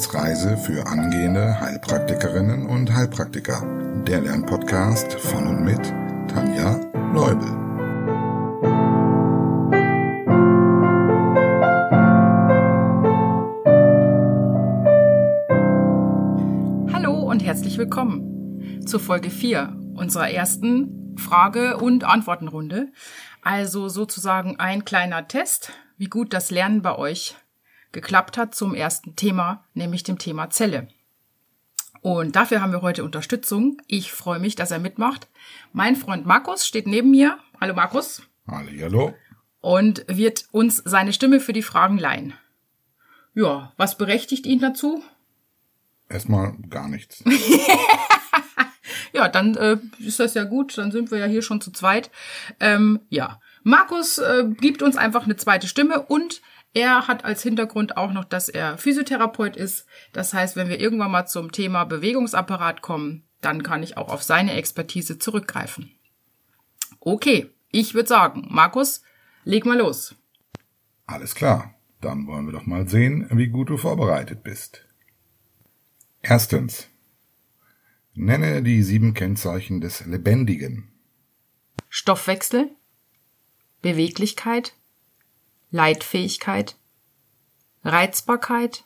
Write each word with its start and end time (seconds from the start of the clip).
Wissensreise 0.00 0.56
für 0.56 0.86
angehende 0.86 1.60
Heilpraktikerinnen 1.60 2.64
und 2.64 2.90
Heilpraktiker. 2.90 3.62
Der 4.06 4.22
Lernpodcast 4.22 5.12
von 5.12 5.46
und 5.46 5.62
mit 5.62 5.78
Tanja 6.26 6.80
Leubel. 7.12 7.46
Hallo 16.94 17.20
und 17.30 17.44
herzlich 17.44 17.76
willkommen 17.76 18.82
zur 18.86 19.00
Folge 19.00 19.28
4 19.28 19.76
unserer 19.96 20.30
ersten 20.30 21.14
Frage- 21.18 21.76
und 21.76 22.04
Antwortenrunde. 22.04 22.90
Also 23.42 23.90
sozusagen 23.90 24.58
ein 24.58 24.86
kleiner 24.86 25.28
Test, 25.28 25.72
wie 25.98 26.06
gut 26.06 26.32
das 26.32 26.50
Lernen 26.50 26.80
bei 26.80 26.96
euch 26.96 27.36
geklappt 27.92 28.36
hat 28.36 28.54
zum 28.54 28.74
ersten 28.74 29.16
Thema, 29.16 29.64
nämlich 29.74 30.02
dem 30.02 30.18
Thema 30.18 30.50
Zelle. 30.50 30.88
Und 32.02 32.36
dafür 32.36 32.62
haben 32.62 32.72
wir 32.72 32.82
heute 32.82 33.04
Unterstützung. 33.04 33.76
Ich 33.86 34.12
freue 34.12 34.38
mich, 34.38 34.54
dass 34.54 34.70
er 34.70 34.78
mitmacht. 34.78 35.28
Mein 35.72 35.96
Freund 35.96 36.24
Markus 36.24 36.66
steht 36.66 36.86
neben 36.86 37.10
mir. 37.10 37.38
Hallo 37.60 37.74
Markus. 37.74 38.22
Hallo. 38.48 39.14
Und 39.60 40.04
wird 40.08 40.46
uns 40.52 40.78
seine 40.78 41.12
Stimme 41.12 41.40
für 41.40 41.52
die 41.52 41.62
Fragen 41.62 41.98
leihen. 41.98 42.32
Ja, 43.34 43.72
was 43.76 43.98
berechtigt 43.98 44.46
ihn 44.46 44.60
dazu? 44.60 45.04
Erstmal 46.08 46.54
gar 46.68 46.88
nichts. 46.88 47.22
ja, 49.12 49.28
dann 49.28 49.56
äh, 49.56 49.76
ist 49.98 50.18
das 50.18 50.34
ja 50.34 50.44
gut. 50.44 50.78
Dann 50.78 50.90
sind 50.90 51.10
wir 51.10 51.18
ja 51.18 51.26
hier 51.26 51.42
schon 51.42 51.60
zu 51.60 51.70
zweit. 51.70 52.10
Ähm, 52.58 53.00
ja, 53.10 53.40
Markus 53.62 54.18
äh, 54.18 54.46
gibt 54.60 54.82
uns 54.82 54.96
einfach 54.96 55.24
eine 55.24 55.36
zweite 55.36 55.68
Stimme 55.68 56.02
und 56.02 56.40
er 56.72 57.08
hat 57.08 57.24
als 57.24 57.42
Hintergrund 57.42 57.96
auch 57.96 58.12
noch, 58.12 58.24
dass 58.24 58.48
er 58.48 58.78
Physiotherapeut 58.78 59.56
ist. 59.56 59.86
Das 60.12 60.32
heißt, 60.32 60.56
wenn 60.56 60.68
wir 60.68 60.80
irgendwann 60.80 61.10
mal 61.10 61.26
zum 61.26 61.50
Thema 61.50 61.84
Bewegungsapparat 61.84 62.80
kommen, 62.80 63.24
dann 63.40 63.62
kann 63.62 63.82
ich 63.82 63.96
auch 63.96 64.08
auf 64.08 64.22
seine 64.22 64.54
Expertise 64.54 65.18
zurückgreifen. 65.18 65.92
Okay, 67.00 67.50
ich 67.70 67.94
würde 67.94 68.08
sagen, 68.08 68.46
Markus, 68.50 69.02
leg 69.44 69.64
mal 69.64 69.78
los. 69.78 70.14
Alles 71.06 71.34
klar, 71.34 71.74
dann 72.00 72.26
wollen 72.26 72.46
wir 72.46 72.52
doch 72.52 72.66
mal 72.66 72.88
sehen, 72.88 73.26
wie 73.32 73.48
gut 73.48 73.70
du 73.70 73.76
vorbereitet 73.76 74.42
bist. 74.44 74.86
Erstens. 76.22 76.88
Nenne 78.14 78.62
die 78.62 78.82
sieben 78.82 79.14
Kennzeichen 79.14 79.80
des 79.80 80.04
Lebendigen. 80.04 80.92
Stoffwechsel, 81.88 82.70
Beweglichkeit, 83.80 84.74
Leitfähigkeit, 85.70 86.76
Reizbarkeit, 87.84 88.84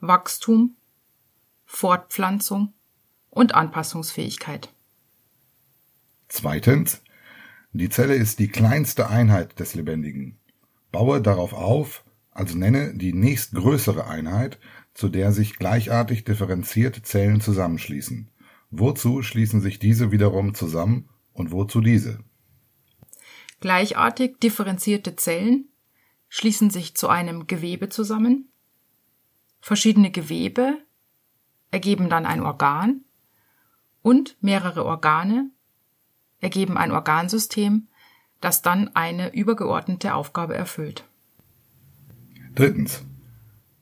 Wachstum, 0.00 0.76
Fortpflanzung 1.66 2.72
und 3.30 3.54
Anpassungsfähigkeit. 3.54 4.72
Zweitens. 6.28 7.02
Die 7.72 7.90
Zelle 7.90 8.14
ist 8.14 8.38
die 8.38 8.48
kleinste 8.48 9.10
Einheit 9.10 9.60
des 9.60 9.74
Lebendigen. 9.74 10.38
Baue 10.90 11.20
darauf 11.20 11.52
auf, 11.52 12.04
also 12.30 12.56
nenne 12.56 12.94
die 12.94 13.12
nächstgrößere 13.12 14.06
Einheit, 14.06 14.58
zu 14.94 15.10
der 15.10 15.32
sich 15.32 15.58
gleichartig 15.58 16.24
differenzierte 16.24 17.02
Zellen 17.02 17.42
zusammenschließen. 17.42 18.30
Wozu 18.70 19.22
schließen 19.22 19.60
sich 19.60 19.78
diese 19.78 20.10
wiederum 20.10 20.54
zusammen 20.54 21.10
und 21.34 21.52
wozu 21.52 21.82
diese? 21.82 22.20
Gleichartig 23.60 24.40
differenzierte 24.40 25.14
Zellen 25.16 25.68
schließen 26.28 26.70
sich 26.70 26.94
zu 26.94 27.08
einem 27.08 27.46
Gewebe 27.46 27.88
zusammen. 27.88 28.48
Verschiedene 29.60 30.10
Gewebe 30.10 30.78
ergeben 31.70 32.08
dann 32.08 32.26
ein 32.26 32.42
Organ 32.42 33.02
und 34.02 34.36
mehrere 34.40 34.84
Organe 34.84 35.50
ergeben 36.40 36.76
ein 36.76 36.92
Organsystem, 36.92 37.88
das 38.40 38.62
dann 38.62 38.94
eine 38.94 39.34
übergeordnete 39.34 40.14
Aufgabe 40.14 40.54
erfüllt. 40.54 41.04
Drittens. 42.54 43.04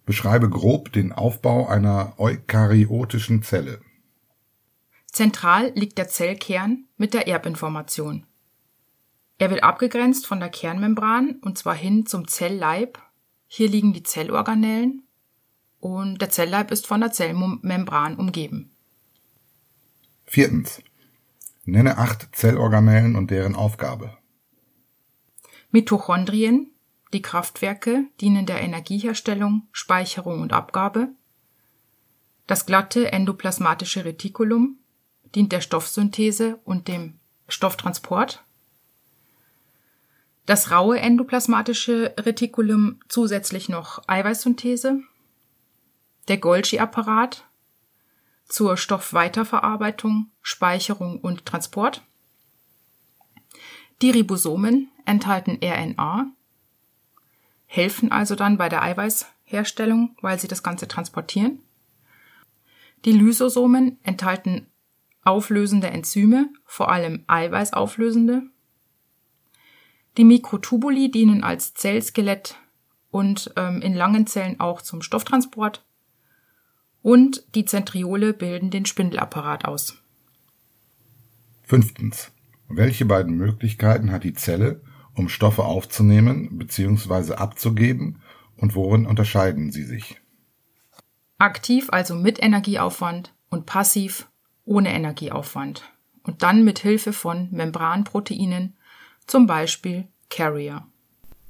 Beschreibe 0.04 0.49
grob 0.49 0.93
den 0.93 1.12
Aufbau 1.12 1.66
einer 1.66 2.15
eukaryotischen 2.19 3.43
Zelle. 3.43 3.81
Zentral 5.06 5.72
liegt 5.75 5.99
der 5.99 6.09
Zellkern 6.09 6.84
mit 6.97 7.12
der 7.12 7.26
Erbinformation. 7.26 8.25
Er 9.38 9.50
wird 9.50 9.62
abgegrenzt 9.62 10.26
von 10.26 10.41
der 10.41 10.48
Kernmembran 10.48 11.36
und 11.42 11.58
zwar 11.58 11.74
hin 11.74 12.06
zum 12.06 12.26
Zellleib. 12.26 12.98
Hier 13.47 13.69
liegen 13.69 13.92
die 13.92 14.02
Zellorganellen 14.02 15.02
und 15.80 16.20
der 16.20 16.30
Zellleib 16.30 16.70
ist 16.70 16.86
von 16.86 17.00
der 17.00 17.12
Zellmembran 17.12 18.16
umgeben. 18.16 18.70
Viertens. 20.25 20.82
Nenne 21.64 21.98
acht 21.98 22.28
Zellorganellen 22.32 23.16
und 23.16 23.30
deren 23.30 23.54
Aufgabe. 23.54 24.16
Mitochondrien, 25.70 26.70
die 27.12 27.22
Kraftwerke, 27.22 28.04
dienen 28.20 28.46
der 28.46 28.60
Energieherstellung, 28.62 29.69
Speicherung 29.72 30.41
und 30.41 30.52
Abgabe. 30.52 31.08
Das 32.46 32.66
glatte 32.66 33.12
endoplasmatische 33.12 34.04
Retikulum 34.04 34.78
dient 35.34 35.52
der 35.52 35.60
Stoffsynthese 35.60 36.58
und 36.64 36.88
dem 36.88 37.19
Stofftransport. 37.48 38.44
Das 40.46 40.70
raue 40.70 41.00
endoplasmatische 41.00 42.14
Retikulum 42.18 43.00
zusätzlich 43.08 43.68
noch 43.68 44.02
Eiweißsynthese. 44.06 45.00
Der 46.28 46.38
Golgi-Apparat 46.38 47.44
zur 48.48 48.76
Stoffweiterverarbeitung, 48.76 50.30
Speicherung 50.40 51.20
und 51.20 51.46
Transport. 51.46 52.02
Die 54.02 54.10
Ribosomen 54.10 54.88
enthalten 55.04 55.58
RNA, 55.62 56.30
helfen 57.66 58.12
also 58.12 58.36
dann 58.36 58.56
bei 58.56 58.68
der 58.68 58.82
Eiweißherstellung, 58.82 60.16
weil 60.20 60.38
sie 60.38 60.48
das 60.48 60.62
Ganze 60.62 60.86
transportieren. 60.86 61.60
Die 63.04 63.12
Lysosomen 63.12 63.98
enthalten 64.02 64.66
auflösende 65.24 65.88
Enzyme, 65.88 66.50
vor 66.64 66.90
allem 66.90 67.24
eiweißauflösende. 67.26 68.42
Die 70.16 70.25
Mikrotubuli 70.25 71.10
dienen 71.10 71.44
als 71.44 71.75
Zellskelett 71.75 72.56
und 73.10 73.53
ähm, 73.56 73.82
in 73.82 73.94
langen 73.94 74.27
Zellen 74.27 74.60
auch 74.60 74.82
zum 74.82 75.03
Stofftransport. 75.03 75.84
Und 77.03 77.44
die 77.54 77.65
Zentriole 77.65 78.32
bilden 78.32 78.71
den 78.71 78.87
Spindelapparat 78.87 79.65
aus. 79.65 80.03
Fünftens. 81.62 82.32
Welche 82.69 83.05
beiden 83.05 83.37
Möglichkeiten 83.37 84.10
hat 84.10 84.25
die 84.25 84.34
Zelle, 84.34 84.81
um 85.15 85.28
Stoffe 85.28 85.65
aufzunehmen 85.65 86.59
bzw. 86.59 87.34
abzugeben 87.34 88.22
und 88.56 88.75
worin 88.75 89.06
unterscheiden 89.06 89.71
sie 89.71 89.84
sich? 89.84 90.21
Aktiv 91.38 91.88
also 91.91 92.15
mit 92.15 92.43
Energieaufwand 92.43 93.34
und 93.50 93.66
passiv 93.66 94.28
ohne 94.65 94.93
Energieaufwand 94.93 95.84
und 96.22 96.43
dann 96.43 96.65
mit 96.65 96.78
Hilfe 96.81 97.12
von 97.12 97.49
Membranproteinen, 97.53 98.76
zum 99.26 99.47
Beispiel 99.47 100.09
Carrier. 100.31 100.87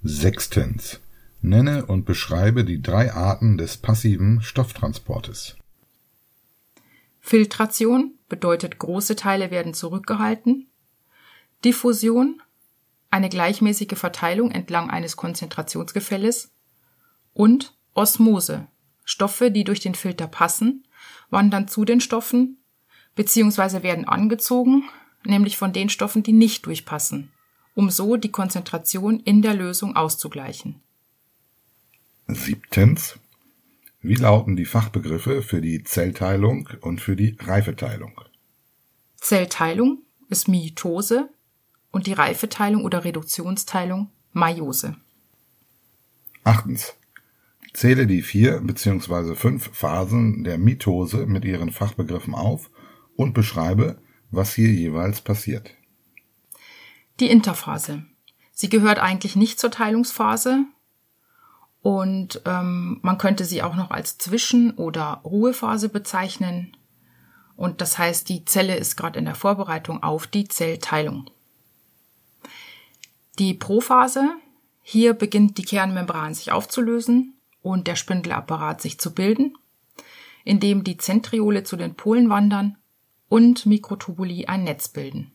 Sechstens. 0.02 1.00
Nenne 1.42 1.86
und 1.86 2.04
beschreibe 2.04 2.64
die 2.64 2.82
drei 2.82 3.12
Arten 3.12 3.58
des 3.58 3.76
passiven 3.76 4.42
Stofftransportes. 4.42 5.56
Filtration 7.20 8.14
bedeutet, 8.28 8.78
große 8.78 9.16
Teile 9.16 9.50
werden 9.50 9.74
zurückgehalten. 9.74 10.68
Diffusion, 11.64 12.42
eine 13.10 13.28
gleichmäßige 13.28 13.98
Verteilung 13.98 14.50
entlang 14.50 14.90
eines 14.90 15.16
Konzentrationsgefälles. 15.16 16.52
Und 17.32 17.76
Osmose, 17.94 18.66
Stoffe, 19.04 19.50
die 19.50 19.64
durch 19.64 19.80
den 19.80 19.94
Filter 19.94 20.26
passen, 20.26 20.86
wandern 21.30 21.68
zu 21.68 21.84
den 21.84 22.00
Stoffen 22.00 22.58
beziehungsweise 23.16 23.82
werden 23.82 24.04
angezogen, 24.06 24.84
nämlich 25.24 25.56
von 25.56 25.72
den 25.72 25.88
Stoffen, 25.88 26.22
die 26.22 26.32
nicht 26.32 26.66
durchpassen, 26.66 27.32
um 27.76 27.90
so 27.90 28.16
die 28.16 28.32
Konzentration 28.32 29.20
in 29.20 29.42
der 29.42 29.54
Lösung 29.54 29.94
auszugleichen. 29.94 30.80
Siebtens. 32.26 33.20
Wie 34.00 34.14
lauten 34.14 34.56
die 34.56 34.64
Fachbegriffe 34.64 35.42
für 35.42 35.60
die 35.60 35.84
Zellteilung 35.84 36.70
und 36.80 37.02
für 37.02 37.16
die 37.16 37.36
Reifeteilung? 37.38 38.18
Zellteilung 39.16 39.98
ist 40.30 40.48
Mitose 40.48 41.28
und 41.90 42.06
die 42.06 42.14
Reifeteilung 42.14 42.82
oder 42.84 43.04
Reduktionsteilung 43.04 44.10
Meiose. 44.32 44.96
Achtens. 46.44 46.94
Zähle 47.74 48.06
die 48.06 48.22
vier 48.22 48.60
bzw. 48.60 49.34
fünf 49.34 49.70
Phasen 49.74 50.44
der 50.44 50.56
Mitose 50.56 51.26
mit 51.26 51.44
ihren 51.44 51.72
Fachbegriffen 51.72 52.34
auf 52.34 52.70
und 53.16 53.34
beschreibe, 53.34 54.00
was 54.30 54.54
hier 54.54 54.72
jeweils 54.72 55.20
passiert. 55.20 55.76
Die 57.20 57.30
Interphase. 57.30 58.04
Sie 58.52 58.68
gehört 58.68 58.98
eigentlich 58.98 59.36
nicht 59.36 59.58
zur 59.58 59.70
Teilungsphase 59.70 60.64
Und 61.86 62.42
ähm, 62.46 62.98
man 63.02 63.16
könnte 63.16 63.44
sie 63.44 63.62
auch 63.62 63.76
noch 63.76 63.92
als 63.92 64.18
Zwischen- 64.18 64.72
oder 64.72 65.20
Ruhephase 65.22 65.88
bezeichnen. 65.88 66.76
Und 67.54 67.80
das 67.80 67.96
heißt, 67.96 68.28
die 68.28 68.44
Zelle 68.44 68.74
ist 68.76 68.96
gerade 68.96 69.20
in 69.20 69.24
der 69.24 69.36
Vorbereitung 69.36 70.02
auf 70.02 70.26
die 70.26 70.48
Zellteilung. 70.48 71.30
Die 73.38 73.54
Prophase, 73.54 74.34
hier 74.82 75.14
beginnt 75.14 75.58
die 75.58 75.64
Kernmembran 75.64 76.34
sich 76.34 76.50
aufzulösen 76.50 77.34
und 77.62 77.86
der 77.86 77.94
Spindelapparat 77.94 78.82
sich 78.82 78.98
zu 78.98 79.14
bilden, 79.14 79.56
indem 80.42 80.82
die 80.82 80.96
Zentriole 80.96 81.62
zu 81.62 81.76
den 81.76 81.94
Polen 81.94 82.28
wandern 82.28 82.78
und 83.28 83.64
Mikrotubuli 83.64 84.46
ein 84.46 84.64
Netz 84.64 84.88
bilden. 84.88 85.30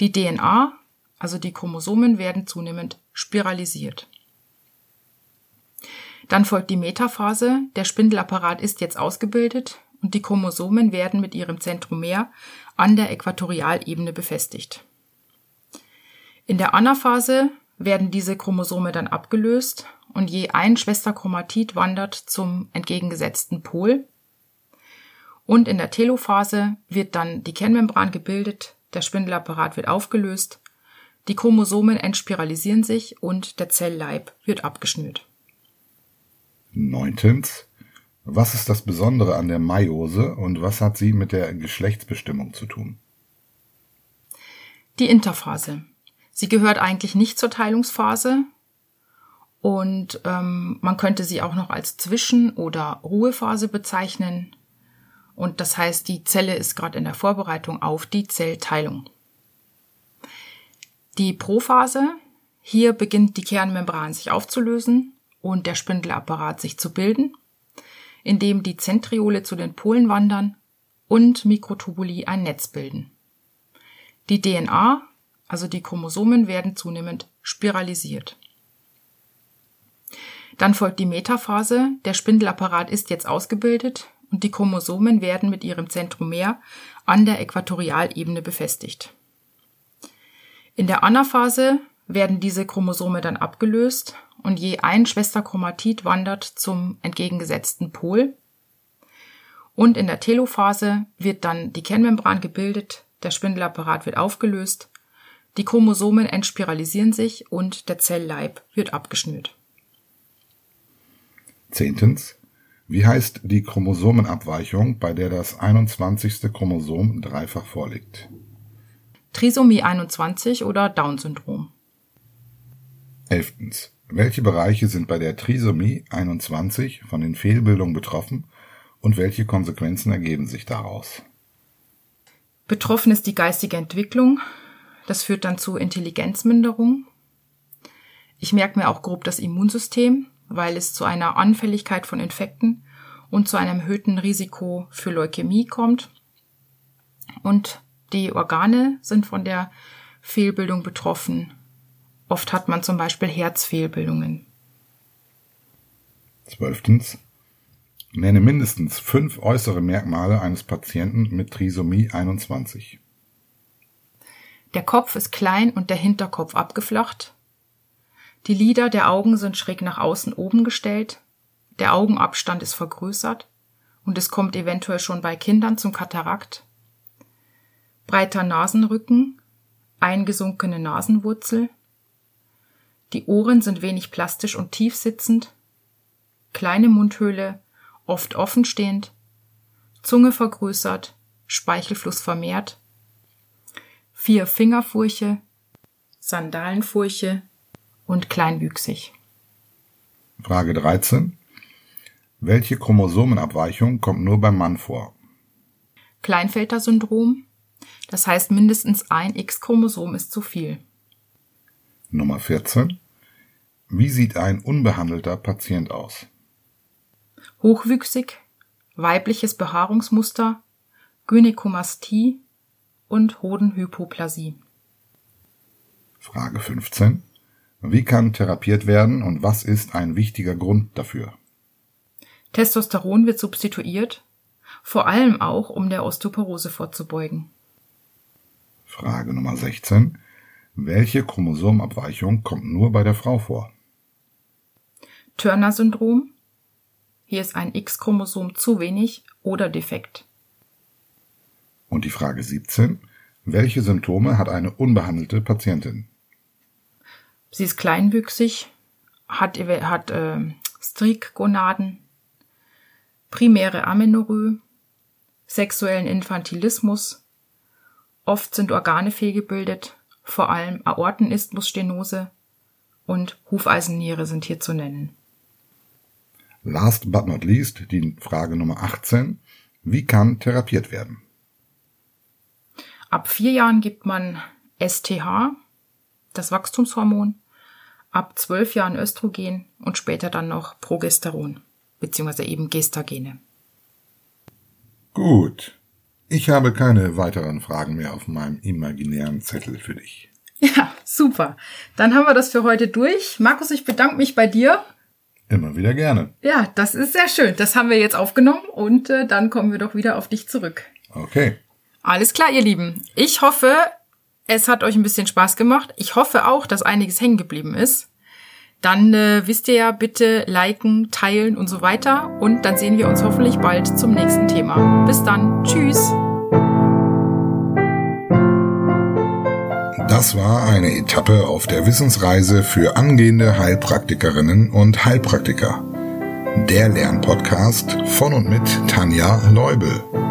Die 0.00 0.12
DNA, 0.12 0.72
also 1.18 1.38
die 1.38 1.52
Chromosomen, 1.52 2.18
werden 2.18 2.46
zunehmend 2.46 2.98
spiralisiert. 3.12 4.08
Dann 6.28 6.44
folgt 6.44 6.70
die 6.70 6.76
Metaphase, 6.76 7.60
der 7.76 7.84
Spindelapparat 7.84 8.60
ist 8.60 8.80
jetzt 8.80 8.98
ausgebildet 8.98 9.78
und 10.02 10.14
die 10.14 10.22
Chromosomen 10.22 10.92
werden 10.92 11.20
mit 11.20 11.34
ihrem 11.34 11.60
Zentromer 11.60 12.30
an 12.76 12.96
der 12.96 13.10
Äquatorialebene 13.10 14.12
befestigt. 14.12 14.84
In 16.46 16.58
der 16.58 16.74
Anaphase 16.74 17.50
werden 17.78 18.10
diese 18.10 18.36
Chromosome 18.36 18.92
dann 18.92 19.08
abgelöst 19.08 19.86
und 20.12 20.30
je 20.30 20.50
ein 20.50 20.76
Schwesterchromatid 20.76 21.74
wandert 21.74 22.14
zum 22.14 22.68
entgegengesetzten 22.72 23.62
Pol. 23.62 24.06
Und 25.44 25.68
in 25.68 25.78
der 25.78 25.90
Telophase 25.90 26.76
wird 26.88 27.14
dann 27.14 27.44
die 27.44 27.54
Kernmembran 27.54 28.10
gebildet, 28.10 28.75
der 28.94 29.02
Spindelapparat 29.02 29.76
wird 29.76 29.88
aufgelöst, 29.88 30.60
die 31.28 31.34
Chromosomen 31.34 31.96
entspiralisieren 31.96 32.84
sich 32.84 33.22
und 33.22 33.58
der 33.58 33.68
Zellleib 33.68 34.32
wird 34.44 34.64
abgeschnürt. 34.64 35.26
Neuntens. 36.72 37.66
Was 38.24 38.54
ist 38.54 38.68
das 38.68 38.82
Besondere 38.82 39.36
an 39.36 39.48
der 39.48 39.60
Meiose 39.60 40.34
und 40.34 40.60
was 40.60 40.80
hat 40.80 40.96
sie 40.96 41.12
mit 41.12 41.32
der 41.32 41.54
Geschlechtsbestimmung 41.54 42.54
zu 42.54 42.66
tun? 42.66 42.98
Die 44.98 45.08
Interphase. 45.08 45.84
Sie 46.32 46.48
gehört 46.48 46.78
eigentlich 46.78 47.14
nicht 47.14 47.38
zur 47.38 47.50
Teilungsphase 47.50 48.44
und 49.60 50.20
ähm, 50.24 50.78
man 50.80 50.96
könnte 50.96 51.24
sie 51.24 51.40
auch 51.40 51.54
noch 51.54 51.70
als 51.70 51.96
Zwischen- 51.96 52.50
oder 52.50 53.00
Ruhephase 53.02 53.68
bezeichnen. 53.68 54.54
Und 55.36 55.60
das 55.60 55.78
heißt, 55.78 56.08
die 56.08 56.24
Zelle 56.24 56.56
ist 56.56 56.74
gerade 56.74 56.98
in 56.98 57.04
der 57.04 57.14
Vorbereitung 57.14 57.82
auf 57.82 58.06
die 58.06 58.26
Zellteilung. 58.26 59.08
Die 61.18 61.32
Prophase. 61.32 62.14
Hier 62.62 62.92
beginnt 62.94 63.36
die 63.36 63.44
Kernmembran 63.44 64.12
sich 64.12 64.32
aufzulösen 64.32 65.12
und 65.40 65.68
der 65.68 65.76
Spindelapparat 65.76 66.60
sich 66.60 66.80
zu 66.80 66.92
bilden, 66.92 67.36
indem 68.24 68.64
die 68.64 68.76
Zentriole 68.76 69.44
zu 69.44 69.54
den 69.54 69.74
Polen 69.74 70.08
wandern 70.08 70.56
und 71.06 71.44
Mikrotubuli 71.44 72.24
ein 72.24 72.42
Netz 72.42 72.66
bilden. 72.66 73.12
Die 74.28 74.40
DNA 74.40 75.06
also 75.48 75.68
die 75.68 75.82
Chromosomen 75.82 76.46
werden 76.48 76.76
zunehmend 76.76 77.28
spiralisiert. 77.42 78.36
Dann 80.58 80.74
folgt 80.74 80.98
die 80.98 81.06
Metaphase, 81.06 81.90
der 82.04 82.14
Spindelapparat 82.14 82.90
ist 82.90 83.10
jetzt 83.10 83.28
ausgebildet 83.28 84.08
und 84.30 84.42
die 84.42 84.50
Chromosomen 84.50 85.20
werden 85.20 85.50
mit 85.50 85.64
ihrem 85.64 85.90
Zentromer 85.90 86.60
an 87.04 87.26
der 87.26 87.40
Äquatorialebene 87.40 88.42
befestigt. 88.42 89.14
In 90.74 90.86
der 90.86 91.04
Anaphase 91.04 91.80
werden 92.06 92.40
diese 92.40 92.66
Chromosome 92.66 93.20
dann 93.20 93.36
abgelöst 93.36 94.14
und 94.42 94.58
je 94.58 94.78
ein 94.78 95.06
Schwesterchromatid 95.06 96.04
wandert 96.04 96.44
zum 96.44 96.98
entgegengesetzten 97.02 97.92
Pol. 97.92 98.36
Und 99.74 99.96
in 99.96 100.06
der 100.06 100.20
Telophase 100.20 101.06
wird 101.18 101.44
dann 101.44 101.72
die 101.72 101.82
Kernmembran 101.82 102.40
gebildet, 102.40 103.04
der 103.22 103.30
Spindelapparat 103.30 104.06
wird 104.06 104.16
aufgelöst 104.16 104.90
die 105.56 105.64
Chromosomen 105.64 106.26
entspiralisieren 106.26 107.12
sich 107.12 107.50
und 107.50 107.88
der 107.88 107.98
Zellleib 107.98 108.62
wird 108.74 108.92
abgeschnürt. 108.92 109.56
Zehntens. 111.70 112.36
Wie 112.88 113.04
heißt 113.04 113.40
die 113.42 113.64
Chromosomenabweichung, 113.64 114.98
bei 115.00 115.12
der 115.12 115.28
das 115.28 115.58
21. 115.58 116.52
Chromosom 116.52 117.20
dreifach 117.20 117.66
vorliegt? 117.66 118.28
Trisomie 119.32 119.82
21 119.82 120.64
oder 120.64 120.88
Down-Syndrom. 120.88 121.72
Elftens. 123.28 123.92
Welche 124.08 124.40
Bereiche 124.40 124.86
sind 124.86 125.08
bei 125.08 125.18
der 125.18 125.36
Trisomie 125.36 126.04
21 126.10 127.02
von 127.08 127.20
den 127.20 127.34
Fehlbildungen 127.34 127.92
betroffen 127.92 128.46
und 129.00 129.16
welche 129.16 129.46
Konsequenzen 129.46 130.12
ergeben 130.12 130.46
sich 130.46 130.64
daraus? 130.64 131.22
Betroffen 132.68 133.10
ist 133.10 133.26
die 133.26 133.34
geistige 133.34 133.76
Entwicklung, 133.76 134.38
das 135.08 135.24
führt 135.24 135.44
dann 135.44 135.58
zu 135.58 135.76
Intelligenzminderung. 135.76 137.06
Ich 138.38 138.52
merke 138.52 138.78
mir 138.78 138.88
auch 138.88 139.02
grob 139.02 139.24
das 139.24 139.40
Immunsystem, 139.40 140.28
weil 140.48 140.76
es 140.76 140.92
zu 140.94 141.04
einer 141.04 141.36
Anfälligkeit 141.36 142.06
von 142.06 142.20
Infekten 142.20 142.84
und 143.30 143.48
zu 143.48 143.56
einem 143.56 143.80
erhöhten 143.80 144.18
Risiko 144.18 144.86
für 144.90 145.10
Leukämie 145.10 145.66
kommt. 145.66 146.10
Und 147.42 147.82
die 148.12 148.32
Organe 148.32 148.98
sind 149.02 149.26
von 149.26 149.44
der 149.44 149.70
Fehlbildung 150.20 150.82
betroffen. 150.82 151.54
Oft 152.28 152.52
hat 152.52 152.68
man 152.68 152.82
zum 152.82 152.96
Beispiel 152.96 153.28
Herzfehlbildungen. 153.28 154.46
Zwölftens. 156.46 157.18
Nenne 158.12 158.40
mindestens 158.40 158.98
fünf 158.98 159.38
äußere 159.38 159.82
Merkmale 159.82 160.40
eines 160.40 160.62
Patienten 160.62 161.34
mit 161.36 161.50
Trisomie 161.50 162.10
21. 162.10 162.98
Der 164.74 164.82
Kopf 164.82 165.16
ist 165.16 165.32
klein 165.32 165.70
und 165.70 165.90
der 165.90 165.96
Hinterkopf 165.96 166.54
abgeflacht. 166.54 167.35
Die 168.46 168.54
Lider 168.54 168.88
der 168.88 169.10
Augen 169.10 169.36
sind 169.36 169.56
schräg 169.56 169.82
nach 169.82 169.98
außen 169.98 170.32
oben 170.32 170.64
gestellt. 170.64 171.20
Der 171.78 171.94
Augenabstand 171.94 172.62
ist 172.62 172.74
vergrößert 172.74 173.48
und 174.04 174.16
es 174.18 174.30
kommt 174.30 174.54
eventuell 174.56 174.98
schon 174.98 175.20
bei 175.20 175.36
Kindern 175.36 175.78
zum 175.78 175.92
Katarakt. 175.92 176.64
Breiter 178.06 178.44
Nasenrücken, 178.44 179.40
eingesunkene 179.98 180.78
Nasenwurzel. 180.78 181.68
Die 183.12 183.26
Ohren 183.26 183.62
sind 183.62 183.82
wenig 183.82 184.10
plastisch 184.10 184.56
und 184.56 184.72
tief 184.72 184.94
sitzend. 184.94 185.52
Kleine 186.52 186.88
Mundhöhle, 186.88 187.60
oft 188.06 188.36
offenstehend. 188.36 189.12
Zunge 190.02 190.32
vergrößert, 190.32 191.16
Speichelfluss 191.46 192.20
vermehrt 192.20 192.78
vier 194.26 194.48
Fingerfurche, 194.48 195.40
Sandalenfurche 196.18 197.42
und 198.06 198.30
kleinwüchsig. 198.30 199.12
Frage 200.42 200.74
13. 200.74 201.36
Welche 202.40 202.78
Chromosomenabweichung 202.78 204.00
kommt 204.00 204.22
nur 204.22 204.40
beim 204.40 204.56
Mann 204.56 204.78
vor? 204.78 205.14
Kleinfelter-Syndrom. 206.22 207.44
Das 208.08 208.26
heißt, 208.26 208.50
mindestens 208.50 209.10
ein 209.10 209.34
X-Chromosom 209.34 210.14
ist 210.14 210.32
zu 210.32 210.40
viel. 210.40 210.78
Nummer 212.10 212.38
14. 212.38 212.98
Wie 213.88 214.10
sieht 214.10 214.36
ein 214.36 214.60
unbehandelter 214.60 215.36
Patient 215.36 215.90
aus? 215.90 216.26
Hochwüchsig, 217.62 218.38
weibliches 218.96 219.56
Behaarungsmuster, 219.56 220.62
Gynäkomastie, 221.26 222.40
und 223.08 223.42
Hodenhypoplasie. 223.42 224.54
Frage 226.18 226.58
15. 226.58 227.22
Wie 227.92 228.04
kann 228.04 228.32
therapiert 228.32 228.86
werden 228.86 229.22
und 229.22 229.42
was 229.42 229.62
ist 229.62 229.94
ein 229.94 230.16
wichtiger 230.16 230.56
Grund 230.56 230.96
dafür? 230.98 231.34
Testosteron 232.52 233.26
wird 233.26 233.38
substituiert, 233.38 234.24
vor 234.82 235.06
allem 235.06 235.40
auch, 235.40 235.70
um 235.70 235.88
der 235.88 236.04
Osteoporose 236.04 236.70
vorzubeugen. 236.70 237.50
Frage 238.84 239.32
Nummer 239.32 239.56
16. 239.56 240.18
Welche 240.74 241.24
Chromosomabweichung 241.24 242.42
kommt 242.42 242.64
nur 242.64 242.92
bei 242.92 243.04
der 243.04 243.14
Frau 243.14 243.38
vor? 243.38 243.72
Turner-Syndrom. 245.36 246.32
Hier 247.24 247.40
ist 247.40 247.56
ein 247.56 247.74
X-Chromosom 247.74 248.54
zu 248.54 248.80
wenig 248.80 249.24
oder 249.42 249.68
defekt. 249.68 250.24
Und 251.88 252.04
die 252.04 252.10
Frage 252.10 252.42
17. 252.42 253.00
Welche 253.44 253.82
Symptome 253.82 254.38
hat 254.38 254.48
eine 254.48 254.70
unbehandelte 254.72 255.40
Patientin? 255.40 256.08
Sie 257.50 257.64
ist 257.64 257.76
kleinwüchsig, 257.76 258.68
hat, 259.28 259.58
hat 259.58 260.10
äh, 260.10 260.38
Strikgonaden, 260.80 261.98
primäre 263.30 263.86
Amenorrhoe, 263.86 264.58
sexuellen 265.46 266.06
Infantilismus, 266.06 267.24
oft 268.24 268.54
sind 268.54 268.72
Organe 268.72 269.10
fehlgebildet, 269.10 269.96
vor 270.22 270.50
allem 270.50 270.82
Aortenisthmusstenose 270.84 272.30
und 273.06 273.38
Hufeisenniere 273.50 274.26
sind 274.26 274.44
hier 274.44 274.60
zu 274.60 274.74
nennen. 274.74 275.14
Last 276.64 277.12
but 277.12 277.26
not 277.28 277.44
least 277.44 277.92
die 277.92 278.16
Frage 278.18 278.56
Nummer 278.56 278.82
18. 278.82 279.38
Wie 279.84 280.04
kann 280.04 280.40
therapiert 280.40 280.90
werden? 280.90 281.22
Ab 283.08 283.28
vier 283.28 283.52
Jahren 283.52 283.80
gibt 283.80 284.04
man 284.04 284.42
STH, 284.80 285.52
das 286.38 286.52
Wachstumshormon, 286.52 287.34
ab 288.10 288.38
zwölf 288.38 288.74
Jahren 288.74 288.96
Östrogen 288.96 289.66
und 289.80 289.98
später 289.98 290.30
dann 290.30 290.48
noch 290.48 290.80
Progesteron, 290.80 291.60
beziehungsweise 292.00 292.44
eben 292.44 292.70
Gestagene. 292.70 293.38
Gut. 295.12 295.78
Ich 296.28 296.50
habe 296.50 296.72
keine 296.72 297.16
weiteren 297.16 297.60
Fragen 297.60 297.94
mehr 297.94 298.12
auf 298.12 298.26
meinem 298.26 298.58
imaginären 298.60 299.40
Zettel 299.40 299.78
für 299.78 299.94
dich. 299.94 300.30
Ja, 300.58 300.92
super. 301.04 301.56
Dann 301.96 302.14
haben 302.14 302.26
wir 302.26 302.34
das 302.34 302.50
für 302.50 302.62
heute 302.62 302.88
durch. 302.88 303.38
Markus, 303.38 303.70
ich 303.70 303.84
bedanke 303.84 304.16
mich 304.16 304.34
bei 304.34 304.46
dir. 304.46 304.82
Immer 305.48 305.76
wieder 305.76 305.94
gerne. 305.94 306.34
Ja, 306.42 306.72
das 306.74 306.94
ist 306.94 307.12
sehr 307.12 307.28
schön. 307.28 307.54
Das 307.56 307.76
haben 307.76 307.90
wir 307.90 307.98
jetzt 307.98 308.16
aufgenommen 308.16 308.64
und 308.72 309.10
äh, 309.10 309.26
dann 309.26 309.50
kommen 309.50 309.70
wir 309.70 309.78
doch 309.78 309.94
wieder 309.94 310.16
auf 310.16 310.28
dich 310.28 310.48
zurück. 310.48 310.82
Okay. 311.10 311.58
Alles 312.02 312.32
klar, 312.32 312.50
ihr 312.50 312.62
Lieben. 312.62 313.04
Ich 313.14 313.42
hoffe, 313.42 313.74
es 314.46 314.68
hat 314.68 314.84
euch 314.84 314.94
ein 314.94 315.02
bisschen 315.02 315.26
Spaß 315.26 315.56
gemacht. 315.56 315.92
Ich 315.96 316.16
hoffe 316.16 316.46
auch, 316.46 316.66
dass 316.66 316.82
einiges 316.82 317.20
hängen 317.20 317.36
geblieben 317.36 317.74
ist. 317.74 318.08
Dann 318.80 319.14
äh, 319.14 319.42
wisst 319.46 319.68
ihr 319.68 319.74
ja, 319.74 319.90
bitte 319.90 320.44
liken, 320.46 321.10
teilen 321.10 321.56
und 321.56 321.68
so 321.68 321.80
weiter. 321.80 322.30
Und 322.40 322.62
dann 322.62 322.76
sehen 322.76 322.98
wir 322.98 323.08
uns 323.08 323.22
hoffentlich 323.22 323.56
bald 323.56 323.98
zum 323.98 324.12
nächsten 324.12 324.48
Thema. 324.48 325.04
Bis 325.06 325.22
dann. 325.24 325.64
Tschüss. 325.64 325.98
Das 330.08 330.36
war 330.36 330.68
eine 330.68 330.96
Etappe 330.96 331.46
auf 331.46 331.66
der 331.66 331.86
Wissensreise 331.86 332.62
für 332.62 332.96
angehende 332.96 333.58
Heilpraktikerinnen 333.58 334.70
und 334.70 335.04
Heilpraktiker. 335.04 335.82
Der 336.68 336.88
Lernpodcast 336.88 337.96
von 338.06 338.32
und 338.32 338.48
mit 338.48 338.62
Tanja 338.88 339.50
Leubel. 339.50 340.25